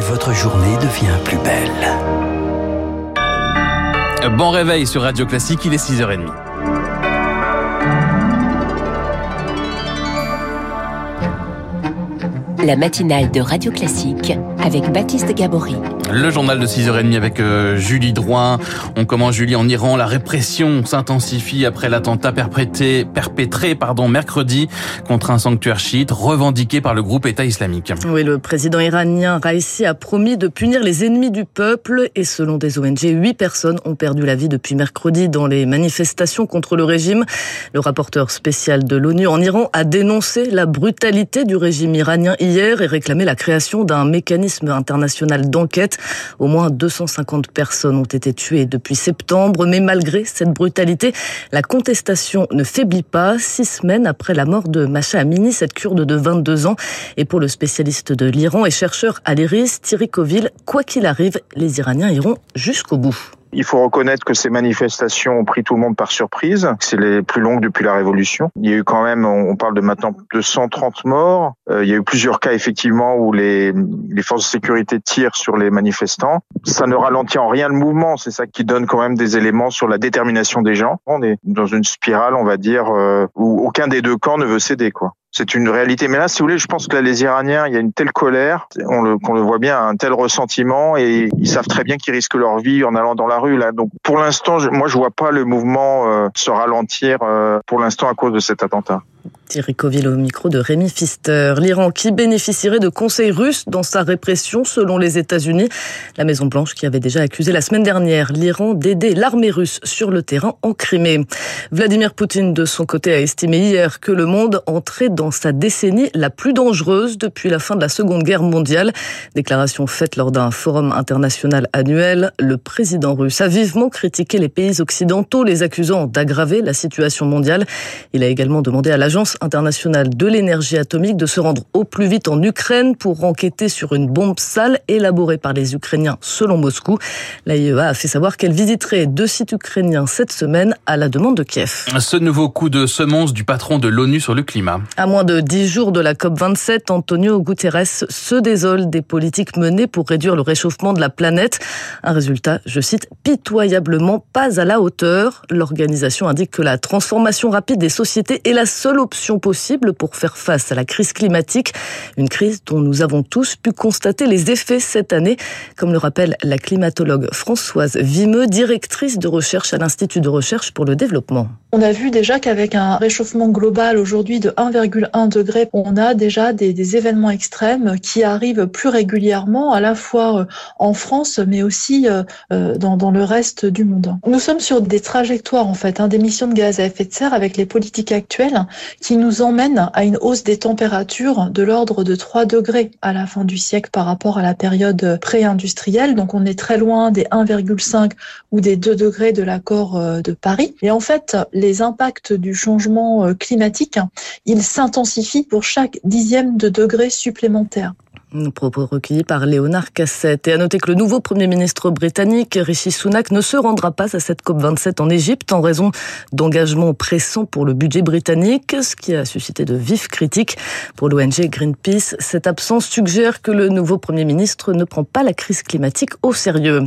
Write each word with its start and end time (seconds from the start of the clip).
et 0.00 0.02
votre 0.02 0.32
journée 0.32 0.76
devient 0.76 1.18
plus 1.24 1.36
belle. 1.38 1.88
Bon 4.36 4.50
réveil 4.50 4.86
sur 4.86 5.02
Radio 5.02 5.26
Classique, 5.26 5.60
il 5.64 5.74
est 5.74 5.90
6h30. 5.90 6.26
La 12.64 12.76
matinale 12.76 13.30
de 13.30 13.40
Radio 13.40 13.72
Classique 13.72 14.32
avec 14.62 14.90
Baptiste 14.90 15.34
Gabory. 15.34 15.76
Le 16.12 16.30
journal 16.30 16.58
de 16.58 16.66
6h30 16.66 17.14
avec 17.14 17.38
euh, 17.38 17.76
Julie 17.76 18.12
Drouin. 18.12 18.58
On 18.96 19.04
commence 19.04 19.34
Julie 19.34 19.54
en 19.54 19.68
Iran. 19.68 19.96
La 19.96 20.06
répression 20.06 20.84
s'intensifie 20.84 21.64
après 21.64 21.88
l'attentat 21.88 22.32
perpétré, 22.32 23.06
perpétré 23.12 23.76
pardon, 23.76 24.08
mercredi 24.08 24.68
contre 25.06 25.30
un 25.30 25.38
sanctuaire 25.38 25.78
chiite 25.78 26.10
revendiqué 26.10 26.80
par 26.80 26.94
le 26.94 27.02
groupe 27.02 27.26
État 27.26 27.44
islamique. 27.44 27.92
Oui, 28.08 28.24
le 28.24 28.38
président 28.38 28.80
iranien 28.80 29.38
Raisi 29.40 29.86
a 29.86 29.94
promis 29.94 30.36
de 30.36 30.48
punir 30.48 30.82
les 30.82 31.04
ennemis 31.04 31.30
du 31.30 31.44
peuple 31.44 32.10
et 32.16 32.24
selon 32.24 32.56
des 32.56 32.78
ONG, 32.78 33.02
huit 33.02 33.34
personnes 33.34 33.78
ont 33.84 33.94
perdu 33.94 34.26
la 34.26 34.34
vie 34.34 34.48
depuis 34.48 34.74
mercredi 34.74 35.28
dans 35.28 35.46
les 35.46 35.64
manifestations 35.64 36.46
contre 36.46 36.76
le 36.76 36.82
régime. 36.82 37.24
Le 37.72 37.78
rapporteur 37.78 38.32
spécial 38.32 38.82
de 38.82 38.96
l'ONU 38.96 39.28
en 39.28 39.40
Iran 39.40 39.70
a 39.72 39.84
dénoncé 39.84 40.50
la 40.50 40.66
brutalité 40.66 41.44
du 41.44 41.54
régime 41.54 41.94
iranien 41.94 42.34
hier 42.40 42.82
et 42.82 42.86
réclamé 42.86 43.24
la 43.24 43.36
création 43.36 43.84
d'un 43.84 44.04
mécanisme 44.04 44.70
international 44.70 45.48
d'enquête 45.50 45.98
au 46.38 46.46
moins 46.46 46.70
250 46.70 47.50
personnes 47.50 47.96
ont 47.96 48.04
été 48.04 48.32
tuées 48.32 48.66
depuis 48.66 48.94
septembre, 48.94 49.66
mais 49.66 49.80
malgré 49.80 50.24
cette 50.24 50.50
brutalité, 50.50 51.12
la 51.52 51.62
contestation 51.62 52.46
ne 52.52 52.64
faiblit 52.64 53.02
pas. 53.02 53.38
Six 53.38 53.64
semaines 53.64 54.06
après 54.06 54.34
la 54.34 54.44
mort 54.44 54.68
de 54.68 54.86
Macha 54.86 55.20
Amini, 55.20 55.52
cette 55.52 55.72
kurde 55.72 56.04
de 56.04 56.14
22 56.14 56.66
ans, 56.66 56.76
et 57.16 57.24
pour 57.24 57.40
le 57.40 57.48
spécialiste 57.48 58.12
de 58.12 58.26
l'Iran 58.26 58.66
et 58.66 58.70
chercheur 58.70 59.20
à 59.24 59.34
l'IRIS, 59.34 59.80
Thierry 59.80 60.08
Coville, 60.08 60.50
quoi 60.64 60.82
qu'il 60.82 61.06
arrive, 61.06 61.38
les 61.56 61.78
Iraniens 61.78 62.10
iront 62.10 62.36
jusqu'au 62.54 62.96
bout. 62.96 63.39
Il 63.52 63.64
faut 63.64 63.82
reconnaître 63.82 64.24
que 64.24 64.34
ces 64.34 64.50
manifestations 64.50 65.38
ont 65.38 65.44
pris 65.44 65.64
tout 65.64 65.74
le 65.74 65.80
monde 65.80 65.96
par 65.96 66.10
surprise. 66.12 66.68
C'est 66.80 66.98
les 66.98 67.22
plus 67.22 67.40
longues 67.40 67.60
depuis 67.60 67.84
la 67.84 67.94
Révolution. 67.94 68.50
Il 68.56 68.70
y 68.70 68.72
a 68.72 68.76
eu 68.76 68.84
quand 68.84 69.02
même, 69.02 69.24
on 69.24 69.56
parle 69.56 69.74
de 69.74 69.80
maintenant 69.80 70.14
de 70.32 70.40
130 70.40 71.04
morts. 71.04 71.54
Euh, 71.70 71.84
il 71.84 71.90
y 71.90 71.92
a 71.92 71.96
eu 71.96 72.02
plusieurs 72.02 72.40
cas 72.40 72.52
effectivement 72.52 73.16
où 73.16 73.32
les, 73.32 73.72
les 74.08 74.22
forces 74.22 74.44
de 74.44 74.50
sécurité 74.50 75.00
tirent 75.00 75.36
sur 75.36 75.56
les 75.56 75.70
manifestants. 75.70 76.40
Ça 76.64 76.86
ne 76.86 76.94
ralentit 76.94 77.38
en 77.38 77.48
rien 77.48 77.68
le 77.68 77.74
mouvement. 77.74 78.16
C'est 78.16 78.30
ça 78.30 78.46
qui 78.46 78.64
donne 78.64 78.86
quand 78.86 79.00
même 79.00 79.16
des 79.16 79.36
éléments 79.36 79.70
sur 79.70 79.88
la 79.88 79.98
détermination 79.98 80.62
des 80.62 80.74
gens. 80.74 80.98
On 81.06 81.22
est 81.22 81.36
dans 81.44 81.66
une 81.66 81.84
spirale, 81.84 82.34
on 82.34 82.44
va 82.44 82.56
dire, 82.56 82.86
euh, 82.94 83.26
où 83.34 83.66
aucun 83.66 83.88
des 83.88 84.02
deux 84.02 84.16
camps 84.16 84.38
ne 84.38 84.46
veut 84.46 84.58
céder, 84.58 84.90
quoi. 84.90 85.14
C'est 85.32 85.54
une 85.54 85.68
réalité. 85.68 86.08
Mais 86.08 86.18
là, 86.18 86.26
si 86.26 86.40
vous 86.40 86.46
voulez, 86.46 86.58
je 86.58 86.66
pense 86.66 86.88
que 86.88 86.96
là, 86.96 87.02
les 87.02 87.22
Iraniens, 87.22 87.66
il 87.68 87.72
y 87.72 87.76
a 87.76 87.80
une 87.80 87.92
telle 87.92 88.10
colère, 88.10 88.68
on 88.88 89.02
le, 89.02 89.16
qu'on 89.16 89.32
le 89.32 89.40
voit 89.40 89.58
bien, 89.58 89.80
un 89.80 89.94
tel 89.94 90.12
ressentiment, 90.12 90.96
et 90.96 91.28
ils 91.38 91.48
savent 91.48 91.68
très 91.68 91.84
bien 91.84 91.98
qu'ils 91.98 92.14
risquent 92.14 92.34
leur 92.34 92.58
vie 92.58 92.82
en 92.82 92.96
allant 92.96 93.14
dans 93.14 93.28
la 93.28 93.38
rue. 93.38 93.56
Là, 93.56 93.70
donc 93.70 93.90
pour 94.02 94.18
l'instant, 94.18 94.58
moi, 94.72 94.88
je 94.88 94.96
vois 94.96 95.12
pas 95.12 95.30
le 95.30 95.44
mouvement 95.44 96.10
euh, 96.10 96.28
se 96.34 96.50
ralentir 96.50 97.18
euh, 97.22 97.60
pour 97.66 97.78
l'instant 97.78 98.08
à 98.08 98.14
cause 98.14 98.32
de 98.32 98.40
cet 98.40 98.64
attentat. 98.64 99.02
Thierry 99.50 99.74
Coville 99.74 100.06
au 100.06 100.14
micro 100.14 100.48
de 100.48 100.58
Rémi 100.58 100.88
Pfister. 100.88 101.54
L'Iran 101.58 101.90
qui 101.90 102.12
bénéficierait 102.12 102.78
de 102.78 102.88
conseils 102.88 103.32
russes 103.32 103.64
dans 103.66 103.82
sa 103.82 104.04
répression 104.04 104.62
selon 104.62 104.96
les 104.96 105.18
États-Unis. 105.18 105.68
La 106.16 106.24
Maison-Blanche 106.24 106.74
qui 106.74 106.86
avait 106.86 107.00
déjà 107.00 107.22
accusé 107.22 107.50
la 107.50 107.60
semaine 107.60 107.82
dernière 107.82 108.32
l'Iran 108.32 108.74
d'aider 108.74 109.14
l'armée 109.14 109.50
russe 109.50 109.80
sur 109.82 110.12
le 110.12 110.22
terrain 110.22 110.54
en 110.62 110.72
Crimée. 110.72 111.26
Vladimir 111.72 112.14
Poutine 112.14 112.54
de 112.54 112.64
son 112.64 112.86
côté 112.86 113.12
a 113.12 113.20
estimé 113.20 113.58
hier 113.58 113.98
que 113.98 114.12
le 114.12 114.24
monde 114.24 114.62
entrait 114.66 115.08
dans 115.08 115.32
sa 115.32 115.50
décennie 115.50 116.10
la 116.14 116.30
plus 116.30 116.52
dangereuse 116.52 117.18
depuis 117.18 117.50
la 117.50 117.58
fin 117.58 117.74
de 117.74 117.80
la 117.80 117.88
Seconde 117.88 118.22
Guerre 118.22 118.44
mondiale. 118.44 118.92
Déclaration 119.34 119.88
faite 119.88 120.14
lors 120.14 120.30
d'un 120.30 120.52
forum 120.52 120.92
international 120.92 121.68
annuel. 121.72 122.30
Le 122.38 122.56
président 122.56 123.16
russe 123.16 123.40
a 123.40 123.48
vivement 123.48 123.88
critiqué 123.88 124.38
les 124.38 124.48
pays 124.48 124.80
occidentaux, 124.80 125.42
les 125.42 125.64
accusant 125.64 126.06
d'aggraver 126.06 126.62
la 126.62 126.72
situation 126.72 127.26
mondiale. 127.26 127.66
Il 128.12 128.22
a 128.22 128.28
également 128.28 128.62
demandé 128.62 128.92
à 128.92 128.96
l'agence 129.10 129.36
internationale 129.40 130.08
de 130.08 130.26
l'énergie 130.28 130.78
atomique 130.78 131.16
de 131.16 131.26
se 131.26 131.40
rendre 131.40 131.64
au 131.72 131.82
plus 131.82 132.06
vite 132.06 132.28
en 132.28 132.40
Ukraine 132.40 132.94
pour 132.94 133.24
enquêter 133.24 133.68
sur 133.68 133.92
une 133.92 134.06
bombe 134.06 134.38
sale 134.38 134.78
élaborée 134.86 135.36
par 135.36 135.52
les 135.52 135.74
Ukrainiens 135.74 136.16
selon 136.20 136.58
Moscou. 136.58 136.96
L'AIEA 137.44 137.88
a 137.88 137.94
fait 137.94 138.06
savoir 138.06 138.36
qu'elle 138.36 138.52
visiterait 138.52 139.06
deux 139.06 139.26
sites 139.26 139.50
ukrainiens 139.50 140.06
cette 140.06 140.30
semaine 140.30 140.76
à 140.86 140.96
la 140.96 141.08
demande 141.08 141.36
de 141.36 141.42
Kiev. 141.42 141.86
Ce 141.98 142.16
nouveau 142.16 142.50
coup 142.50 142.68
de 142.68 142.86
semonce 142.86 143.32
du 143.32 143.42
patron 143.42 143.80
de 143.80 143.88
l'ONU 143.88 144.20
sur 144.20 144.32
le 144.32 144.44
climat. 144.44 144.80
À 144.96 145.08
moins 145.08 145.24
de 145.24 145.40
dix 145.40 145.66
jours 145.66 145.90
de 145.90 145.98
la 145.98 146.14
COP27, 146.14 146.92
Antonio 146.92 147.42
Guterres 147.42 147.84
se 147.84 148.36
désole 148.36 148.90
des 148.90 149.02
politiques 149.02 149.56
menées 149.56 149.88
pour 149.88 150.06
réduire 150.08 150.36
le 150.36 150.42
réchauffement 150.42 150.92
de 150.92 151.00
la 151.00 151.10
planète. 151.10 151.58
Un 152.04 152.12
résultat, 152.12 152.60
je 152.64 152.80
cite, 152.80 153.08
pitoyablement 153.24 154.24
pas 154.32 154.60
à 154.60 154.64
la 154.64 154.80
hauteur. 154.80 155.42
L'organisation 155.50 156.28
indique 156.28 156.52
que 156.52 156.62
la 156.62 156.78
transformation 156.78 157.50
rapide 157.50 157.80
des 157.80 157.88
sociétés 157.88 158.40
est 158.44 158.52
la 158.52 158.66
seule 158.66 158.99
option 159.00 159.38
possible 159.38 159.92
pour 159.92 160.14
faire 160.14 160.36
face 160.36 160.70
à 160.70 160.74
la 160.74 160.84
crise 160.84 161.12
climatique, 161.12 161.72
une 162.16 162.28
crise 162.28 162.62
dont 162.64 162.80
nous 162.80 163.02
avons 163.02 163.22
tous 163.22 163.56
pu 163.56 163.72
constater 163.72 164.26
les 164.26 164.50
effets 164.50 164.80
cette 164.80 165.12
année, 165.12 165.36
comme 165.76 165.92
le 165.92 165.98
rappelle 165.98 166.36
la 166.42 166.58
climatologue 166.58 167.28
Françoise 167.32 167.96
Vimeux, 167.96 168.46
directrice 168.46 169.18
de 169.18 169.28
recherche 169.28 169.74
à 169.74 169.78
l'Institut 169.78 170.20
de 170.20 170.28
recherche 170.28 170.72
pour 170.72 170.84
le 170.84 170.96
développement. 170.96 171.48
On 171.72 171.82
a 171.82 171.92
vu 171.92 172.10
déjà 172.10 172.40
qu'avec 172.40 172.74
un 172.74 172.96
réchauffement 172.96 173.48
global 173.48 173.96
aujourd'hui 173.96 174.40
de 174.40 174.50
1,1 174.50 175.28
degré, 175.28 175.68
on 175.72 175.96
a 175.96 176.14
déjà 176.14 176.52
des, 176.52 176.96
événements 176.96 177.30
extrêmes 177.30 178.00
qui 178.00 178.24
arrivent 178.24 178.66
plus 178.66 178.88
régulièrement, 178.88 179.72
à 179.72 179.78
la 179.78 179.94
fois 179.94 180.40
euh, 180.40 180.44
en 180.80 180.94
France, 180.94 181.38
mais 181.38 181.62
aussi 181.62 182.08
euh, 182.08 182.24
euh, 182.52 182.76
dans, 182.76 182.96
dans 182.96 183.12
le 183.12 183.22
reste 183.22 183.66
du 183.66 183.84
monde. 183.84 184.16
Nous 184.26 184.40
sommes 184.40 184.58
sur 184.58 184.80
des 184.80 184.98
trajectoires, 184.98 185.68
en 185.68 185.74
fait, 185.74 186.00
hein, 186.00 186.08
d'émissions 186.08 186.48
de 186.48 186.54
gaz 186.54 186.80
à 186.80 186.86
effet 186.86 187.04
de 187.04 187.14
serre 187.14 187.34
avec 187.34 187.56
les 187.56 187.66
politiques 187.66 188.10
actuelles 188.10 188.66
qui 189.00 189.16
nous 189.16 189.40
emmènent 189.40 189.90
à 189.92 190.02
une 190.02 190.16
hausse 190.16 190.42
des 190.42 190.58
températures 190.58 191.50
de 191.50 191.62
l'ordre 191.62 192.02
de 192.02 192.16
3 192.16 192.46
degrés 192.46 192.90
à 193.00 193.12
la 193.12 193.28
fin 193.28 193.44
du 193.44 193.58
siècle 193.58 193.90
par 193.92 194.06
rapport 194.06 194.38
à 194.38 194.42
la 194.42 194.54
période 194.54 195.20
pré-industrielle. 195.20 196.16
Donc 196.16 196.34
on 196.34 196.44
est 196.46 196.58
très 196.58 196.78
loin 196.78 197.12
des 197.12 197.24
1,5 197.30 198.10
ou 198.50 198.60
des 198.60 198.74
2 198.74 198.96
degrés 198.96 199.32
de 199.32 199.44
l'accord 199.44 200.00
de 200.00 200.32
Paris. 200.32 200.74
Et 200.82 200.90
en 200.90 201.00
fait, 201.00 201.36
les 201.60 201.82
impacts 201.82 202.32
du 202.32 202.54
changement 202.54 203.34
climatique, 203.34 203.98
ils 204.46 204.62
s'intensifient 204.62 205.44
pour 205.44 205.62
chaque 205.62 205.98
dixième 206.04 206.56
de 206.56 206.68
degré 206.68 207.10
supplémentaire. 207.10 207.94
Propos 208.54 208.86
recueillis 208.86 209.24
par 209.24 209.44
Léonard 209.44 209.92
Cassette. 209.92 210.46
Et 210.46 210.52
à 210.52 210.56
noter 210.56 210.78
que 210.78 210.88
le 210.88 210.94
nouveau 210.94 211.18
Premier 211.18 211.48
ministre 211.48 211.90
britannique, 211.90 212.56
Rishi 212.60 212.92
Sunak, 212.92 213.32
ne 213.32 213.40
se 213.40 213.56
rendra 213.56 213.90
pas 213.90 214.14
à 214.14 214.20
cette 214.20 214.44
COP27 214.44 215.02
en 215.02 215.10
Égypte 215.10 215.52
en 215.52 215.60
raison 215.60 215.90
d'engagements 216.32 216.94
pressants 216.94 217.44
pour 217.44 217.64
le 217.64 217.74
budget 217.74 218.02
britannique, 218.02 218.76
ce 218.82 218.94
qui 218.94 219.16
a 219.16 219.24
suscité 219.24 219.64
de 219.64 219.74
vives 219.74 220.06
critiques. 220.06 220.56
Pour 220.94 221.08
l'ONG 221.08 221.48
Greenpeace, 221.48 222.14
cette 222.20 222.46
absence 222.46 222.86
suggère 222.86 223.42
que 223.42 223.50
le 223.50 223.68
nouveau 223.68 223.98
Premier 223.98 224.24
ministre 224.24 224.72
ne 224.74 224.84
prend 224.84 225.02
pas 225.02 225.24
la 225.24 225.32
crise 225.32 225.64
climatique 225.64 226.12
au 226.22 226.32
sérieux. 226.32 226.84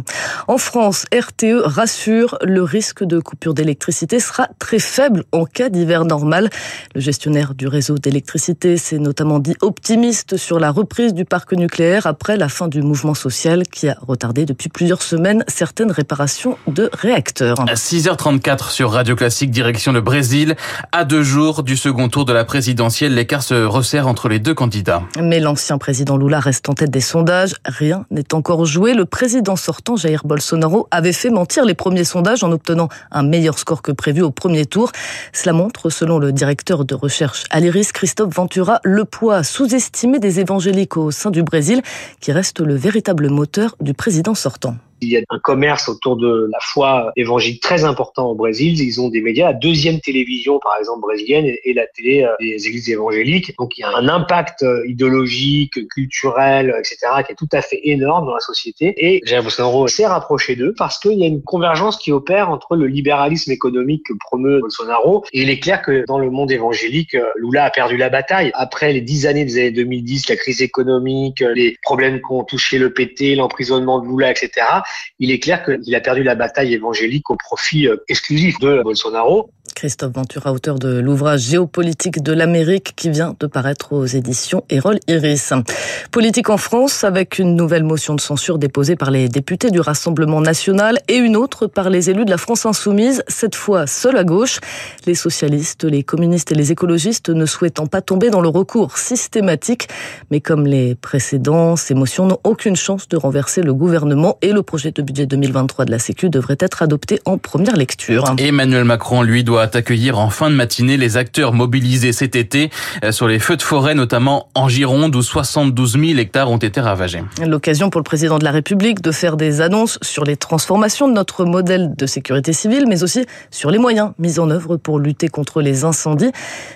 En 0.48 0.58
France, 0.58 1.06
RTE 1.14 1.62
rassure, 1.66 2.38
le 2.42 2.64
risque 2.64 3.04
de 3.04 3.20
coupure 3.20 3.54
d'électricité 3.54 4.22
sera 4.22 4.48
très 4.60 4.80
faible 4.80 5.26
en 5.34 5.44
cas 5.44 5.68
d'hiver 5.68 6.06
normal. 6.06 6.50
Le 6.96 7.02
gestionnaire 7.02 7.54
du 7.54 7.68
réseau 7.68 7.98
d'électricité 7.98 8.78
s'est 8.78 8.98
notamment 8.98 9.40
dit 9.40 9.56
optimiste 9.62 10.38
sur 10.38 10.58
la 10.58 10.72
reprise 10.72 11.14
du 11.14 11.26
parc 11.34 11.54
nucléaire 11.54 12.06
après 12.06 12.38
la 12.38 12.48
fin 12.48 12.68
du 12.68 12.84
mouvement 12.84 13.16
social 13.16 13.64
qui 13.64 13.90
a 13.90 13.98
retardé 14.06 14.46
depuis 14.46 14.70
plusieurs 14.70 15.02
semaines 15.02 15.44
certaines 15.48 15.90
réparations 15.90 16.60
de 16.68 16.92
réacteurs. 16.94 17.60
À 17.62 17.74
6h34 17.74 18.70
sur 18.70 18.92
Radio 18.92 19.16
Classique, 19.16 19.50
direction 19.50 19.92
le 19.94 20.02
Brésil. 20.02 20.56
À 20.92 21.06
deux 21.06 21.24
jours 21.24 21.64
du 21.64 21.76
second 21.76 22.08
tour 22.08 22.26
de 22.26 22.34
la 22.34 22.46
présidentielle, 22.46 23.16
l'écart 23.16 23.42
se 23.42 23.56
resserre 23.66 24.08
entre 24.08 24.30
les 24.30 24.38
deux 24.38 24.54
candidats. 24.54 25.02
Mais 25.20 25.40
l'ancien 25.40 25.80
président 25.80 26.18
Lula 26.18 26.40
reste 26.40 26.70
en 26.70 26.76
tête 26.76 26.92
des 26.92 27.02
sondages. 27.02 27.56
Rien 27.66 28.06
n'est 28.12 28.36
encore 28.36 28.66
joué. 28.66 28.94
Le 28.94 29.06
président 29.06 29.56
sortant, 29.56 29.96
Jair 29.96 30.26
Bolsonaro, 30.26 30.88
avait 30.92 31.14
fait 31.14 31.32
mentir 31.32 31.66
les 31.66 31.74
premiers 31.74 32.04
sondages 32.04 32.44
en 32.44 32.52
obtenant 32.52 32.90
un 33.10 33.24
meilleur 33.24 33.58
score 33.58 33.82
que 33.82 33.92
prévu 33.92 34.22
au 34.22 34.30
premier 34.30 34.68
tour. 34.68 34.92
Cela 35.32 35.54
montre, 35.54 35.90
selon 35.90 36.20
le 36.20 36.32
directeur 36.32 36.86
de 36.86 36.94
recherche 36.94 37.46
à 37.50 37.60
l'IRIS, 37.60 37.92
Christophe 37.92 38.36
Ventura, 38.36 38.82
le 38.84 39.04
poids 39.04 39.42
sous-estimé 39.42 40.20
des 40.20 40.40
évangélicaux 40.40 41.10
du 41.32 41.44
Brésil, 41.44 41.82
qui 42.20 42.32
reste 42.32 42.60
le 42.60 42.76
véritable 42.76 43.30
moteur 43.30 43.76
du 43.82 43.94
président 43.94 44.36
sortant. 44.36 44.76
Il 45.04 45.10
y 45.10 45.18
a 45.18 45.22
un 45.30 45.40
commerce 45.40 45.90
autour 45.90 46.18
de 46.18 46.48
la 46.52 46.60
foi 46.62 47.12
évangélique 47.16 47.62
très 47.62 47.84
important 47.84 48.30
au 48.30 48.36
Brésil. 48.36 48.80
Ils 48.80 49.02
ont 49.02 49.10
des 49.10 49.22
médias, 49.22 49.48
la 49.48 49.54
deuxième 49.54 50.00
télévision, 50.00 50.60
par 50.60 50.78
exemple, 50.80 51.02
brésilienne 51.02 51.46
et 51.64 51.74
la 51.74 51.86
télé 51.88 52.28
des 52.40 52.68
églises 52.68 52.90
évangéliques. 52.90 53.56
Donc, 53.58 53.78
il 53.78 53.82
y 53.82 53.84
a 53.84 53.90
un 53.96 54.08
impact 54.08 54.66
idéologique, 54.86 55.88
culturel, 55.90 56.74
etc., 56.80 56.98
qui 57.26 57.32
est 57.34 57.36
tout 57.36 57.50
à 57.52 57.62
fait 57.62 57.80
énorme 57.84 58.26
dans 58.26 58.34
la 58.34 58.40
société. 58.40 58.94
Et 58.98 59.22
Jair 59.26 59.44
Bolsonaro 59.44 59.88
s'est 59.88 60.06
rapproché 60.06 60.56
d'eux 60.56 60.74
parce 60.78 61.00
qu'il 61.00 61.20
y 61.20 61.24
a 61.24 61.28
une 61.28 61.44
convergence 61.44 61.98
qui 61.98 62.12
opère 62.12 62.50
entre 62.50 62.76
le 62.76 62.88
libéralisme 62.88 63.52
économique 63.52 64.06
que 64.08 64.14
promeut 64.20 64.60
Bolsonaro. 64.62 65.26
Et 65.34 65.42
il 65.42 65.50
est 65.50 65.60
clair 65.60 65.82
que 65.82 66.06
dans 66.08 66.20
le 66.20 66.30
monde 66.30 66.52
évangélique, 66.52 67.18
Lula 67.36 67.66
a 67.66 67.70
perdu 67.70 67.98
la 67.98 68.10
bataille. 68.10 68.52
Après 68.54 68.94
les 68.94 69.02
dix 69.02 69.28
années 69.28 69.46
des 69.46 69.58
années 69.58 69.72
2010, 69.72 70.30
la 70.30 70.36
crise 70.36 70.62
économique, 70.62 71.42
les 71.42 71.78
problèmes 71.82 72.22
qu'ont 72.22 72.44
touché 72.44 72.78
le 72.78 72.94
PT, 72.94 73.36
l'emprisonnement 73.36 74.00
de 74.00 74.08
Lula, 74.08 74.32
etc., 74.32 74.50
il 75.20 75.32
est 75.32 75.40
clair 75.40 75.64
qu'il 75.64 75.96
a 75.96 76.02
perdu 76.02 76.24
la 76.24 76.36
bataille 76.36 76.74
évangélique 76.74 77.30
au 77.30 77.36
profit 77.36 77.88
euh, 77.88 77.98
exclusif 78.08 78.60
de 78.60 78.82
Bolsonaro. 78.84 79.50
Christophe 79.76 80.14
Ventura, 80.14 80.52
auteur 80.52 80.78
de 80.78 81.00
l'ouvrage 81.00 81.42
Géopolitique 81.42 82.22
de 82.22 82.32
l'Amérique 82.32 82.94
qui 82.96 83.10
vient 83.10 83.36
de 83.40 83.48
paraître 83.48 83.94
aux 83.94 84.06
éditions 84.06 84.64
Erol 84.70 85.00
Iris. 85.08 85.54
Politique 86.12 86.50
en 86.50 86.58
France 86.58 87.04
avec 87.04 87.40
une 87.40 87.56
nouvelle 87.56 87.84
motion 87.84 88.14
de 88.14 88.22
censure 88.22 88.60
déposée 88.60 88.96
par 88.96 89.10
les 89.10 89.30
députés 89.30 89.72
du 89.72 89.80
Rassemblement 89.80 90.42
national 90.42 91.00
et 91.08 91.16
une 91.16 91.36
autre 91.36 91.68
par 91.68 91.90
les 91.90 92.10
élus 92.10 92.26
de 92.26 92.30
la 92.30 92.38
France 92.38 92.66
insoumise, 92.66 93.24
cette 93.28 93.56
fois 93.56 93.88
seule 93.88 94.18
à 94.18 94.24
gauche. 94.24 94.60
Les 95.06 95.16
socialistes, 95.16 95.86
les 95.86 96.04
communistes 96.04 96.52
et 96.52 96.56
les 96.56 96.72
écologistes 96.72 97.30
ne 97.30 97.46
souhaitant 97.46 97.88
pas 97.88 98.02
tomber 98.02 98.30
dans 98.30 98.42
le 98.42 98.50
recours 98.50 98.98
systématique. 98.98 99.88
Mais 100.30 100.40
comme 100.40 100.68
les 100.68 100.96
précédents, 100.96 101.76
ces 101.76 101.94
motions 101.94 102.26
n'ont 102.26 102.40
aucune 102.44 102.76
chance 102.76 103.08
de 103.08 103.18
renverser 103.18 103.62
le 103.62 103.74
gouvernement 103.74 104.38
et 104.42 104.52
le 104.52 104.62
projet 104.62 104.83
de 104.92 105.02
budget 105.02 105.26
2023 105.26 105.86
de 105.86 105.92
la 105.92 106.00
Sécu 106.00 106.30
devrait 106.30 106.58
être 106.60 106.82
adopté 106.82 107.20
en 107.26 107.38
première 107.38 107.76
lecture. 107.76 108.26
Emmanuel 108.38 108.84
Macron, 108.84 109.22
lui, 109.22 109.44
doit 109.44 109.70
accueillir 109.76 110.20
en 110.20 110.30
fin 110.30 110.50
de 110.50 110.56
matinée 110.56 110.98
les 110.98 111.18
acteurs 111.18 111.54
mobilisés 111.54 112.12
cet 112.12 112.36
été 112.36 112.70
euh, 113.04 113.12
sur 113.12 113.28
les 113.28 113.40
feux 113.40 113.58
de 113.58 113.62
forêt, 113.62 113.96
notamment 113.96 114.50
en 114.56 114.68
Gironde, 114.68 115.16
où 115.16 115.22
72 115.22 115.94
000 115.94 116.20
hectares 116.20 116.52
ont 116.52 116.58
été 116.58 116.82
ravagés. 116.82 117.24
L'occasion 117.46 117.90
pour 117.90 118.00
le 118.00 118.04
président 118.04 118.40
de 118.40 118.44
la 118.44 118.52
République 118.52 119.02
de 119.02 119.12
faire 119.12 119.38
des 119.38 119.62
annonces 119.62 120.00
sur 120.02 120.24
les 120.24 120.38
transformations 120.38 121.08
de 121.08 121.14
notre 121.14 121.46
modèle 121.46 121.96
de 121.96 122.06
sécurité 122.06 122.54
civile, 122.54 122.86
mais 122.88 123.04
aussi 123.04 123.26
sur 123.52 123.72
les 123.72 123.78
moyens 123.78 124.12
mis 124.20 124.40
en 124.40 124.50
œuvre 124.50 124.78
pour 124.78 125.00
lutter 125.00 125.28
contre 125.28 125.62
les 125.62 125.84
incendies. 125.84 126.32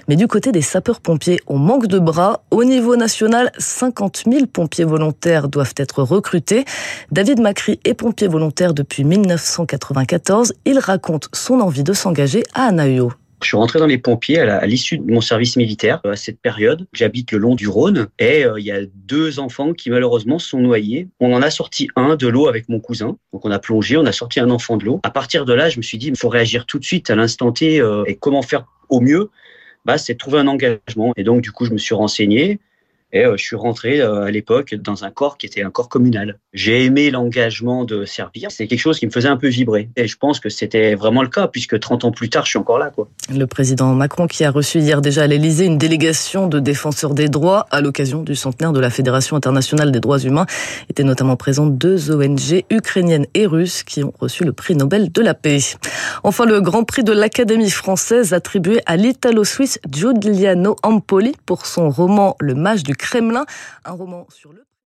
Mais 0.07 0.15
du 0.15 0.27
côté 0.27 0.51
des 0.51 0.61
sapeurs-pompiers, 0.61 1.39
on 1.47 1.57
manque 1.57 1.87
de 1.87 1.99
bras. 1.99 2.41
Au 2.51 2.63
niveau 2.63 2.95
national, 2.95 3.51
50 3.57 4.23
000 4.29 4.45
pompiers 4.47 4.85
volontaires 4.85 5.47
doivent 5.47 5.73
être 5.77 6.03
recrutés. 6.03 6.65
David 7.11 7.39
Macri 7.39 7.79
est 7.83 7.93
pompier 7.97 8.29
volontaire 8.29 8.73
depuis 8.73 9.03
1994. 9.03 10.53
Il 10.65 10.79
raconte 10.79 11.27
son 11.33 11.59
envie 11.59 11.83
de 11.83 11.91
s'engager 11.91 12.43
à 12.53 12.67
Anahuo. 12.67 13.11
Je 13.41 13.49
suis 13.49 13.57
rentré 13.57 13.77
dans 13.77 13.85
les 13.85 13.99
pompiers 13.99 14.39
à 14.39 14.65
l'issue 14.65 14.97
de 14.97 15.11
mon 15.11 15.21
service 15.21 15.57
militaire 15.57 16.01
à 16.05 16.15
cette 16.15 16.39
période. 16.39 16.87
J'habite 16.93 17.31
le 17.31 17.37
long 17.37 17.53
du 17.53 17.67
Rhône 17.67 18.07
et 18.17 18.45
euh, 18.45 18.59
il 18.59 18.65
y 18.65 18.71
a 18.71 18.79
deux 18.95 19.39
enfants 19.39 19.73
qui 19.73 19.91
malheureusement 19.91 20.39
sont 20.39 20.59
noyés. 20.59 21.07
On 21.19 21.33
en 21.33 21.43
a 21.43 21.51
sorti 21.51 21.87
un 21.95 22.15
de 22.15 22.27
l'eau 22.27 22.47
avec 22.47 22.67
mon 22.67 22.79
cousin. 22.79 23.17
Donc 23.33 23.45
on 23.45 23.51
a 23.51 23.59
plongé, 23.59 23.95
on 23.95 24.05
a 24.07 24.11
sorti 24.11 24.39
un 24.39 24.49
enfant 24.49 24.77
de 24.77 24.85
l'eau. 24.85 24.99
À 25.03 25.11
partir 25.11 25.45
de 25.45 25.53
là, 25.53 25.69
je 25.69 25.77
me 25.77 25.83
suis 25.83 25.99
dit 25.99 26.07
il 26.07 26.17
faut 26.17 26.29
réagir 26.29 26.65
tout 26.65 26.79
de 26.79 26.85
suite 26.85 27.11
à 27.11 27.15
l'instant 27.15 27.51
T 27.51 27.79
euh, 27.79 28.03
et 28.07 28.15
comment 28.15 28.41
faire 28.41 28.65
au 28.89 29.01
mieux? 29.01 29.29
Bah, 29.85 29.97
c'est 29.97 30.15
trouver 30.15 30.39
un 30.39 30.47
engagement. 30.47 31.13
Et 31.15 31.23
donc, 31.23 31.41
du 31.41 31.51
coup, 31.51 31.65
je 31.65 31.71
me 31.71 31.77
suis 31.77 31.95
renseigné. 31.95 32.59
Et 33.13 33.23
euh, 33.23 33.37
je 33.37 33.43
suis 33.43 33.55
rentré 33.55 34.01
euh, 34.01 34.23
à 34.23 34.31
l'époque 34.31 34.75
dans 34.75 35.05
un 35.05 35.11
corps 35.11 35.37
qui 35.37 35.45
était 35.45 35.63
un 35.63 35.69
corps 35.69 35.87
communal. 35.87 36.39
J'ai 36.51 36.83
aimé 36.83 37.09
l'engagement 37.09 37.85
de 37.85 38.03
servir. 38.03 38.51
C'est 38.51 38.67
quelque 38.67 38.79
chose 38.79 38.99
qui 38.99 39.05
me 39.05 39.11
faisait 39.11 39.29
un 39.29 39.37
peu 39.37 39.47
vibrer. 39.47 39.89
Et 39.95 40.07
je 40.07 40.17
pense 40.17 40.41
que 40.41 40.49
c'était 40.49 40.93
vraiment 40.95 41.21
le 41.21 41.29
cas, 41.29 41.47
puisque 41.47 41.79
30 41.79 42.03
ans 42.03 42.11
plus 42.11 42.29
tard, 42.29 42.43
je 42.43 42.49
suis 42.49 42.59
encore 42.59 42.79
là. 42.79 42.89
Quoi. 42.89 43.07
Le 43.33 43.45
président 43.45 43.93
Macron, 43.93 44.27
qui 44.27 44.43
a 44.43 44.51
reçu 44.51 44.79
hier 44.79 45.01
déjà 45.01 45.23
à 45.23 45.27
l'Élysée 45.27 45.65
une 45.65 45.77
délégation 45.77 46.47
de 46.47 46.59
défenseurs 46.59 47.13
des 47.13 47.29
droits 47.29 47.65
à 47.71 47.79
l'occasion 47.79 48.23
du 48.23 48.35
centenaire 48.35 48.73
de 48.73 48.79
la 48.81 48.89
Fédération 48.89 49.37
internationale 49.37 49.93
des 49.93 50.01
droits 50.01 50.19
humains, 50.19 50.45
était 50.89 51.03
notamment 51.03 51.37
présent 51.37 51.65
deux 51.65 52.11
ONG 52.11 52.65
ukrainiennes 52.69 53.27
et 53.33 53.45
russes 53.45 53.83
qui 53.83 54.03
ont 54.03 54.13
reçu 54.19 54.43
le 54.43 54.51
prix 54.51 54.75
Nobel 54.75 55.13
de 55.13 55.21
la 55.21 55.33
paix. 55.33 55.59
Enfin, 56.23 56.45
le 56.45 56.59
Grand 56.59 56.83
Prix 56.83 57.05
de 57.05 57.13
l'Académie 57.13 57.69
française 57.69 58.33
attribué 58.33 58.81
à 58.85 58.97
l'Italo-Suisse 58.97 59.79
Giuliano 59.89 60.75
Ampoli 60.83 61.35
pour 61.45 61.65
son 61.65 61.89
roman 61.89 62.35
Le 62.41 62.53
Mage 62.53 62.83
du 62.83 62.96
Kremlin, 62.97 63.45
un 63.85 63.91
roman 63.91 64.27
sur 64.29 64.53
le 64.53 64.66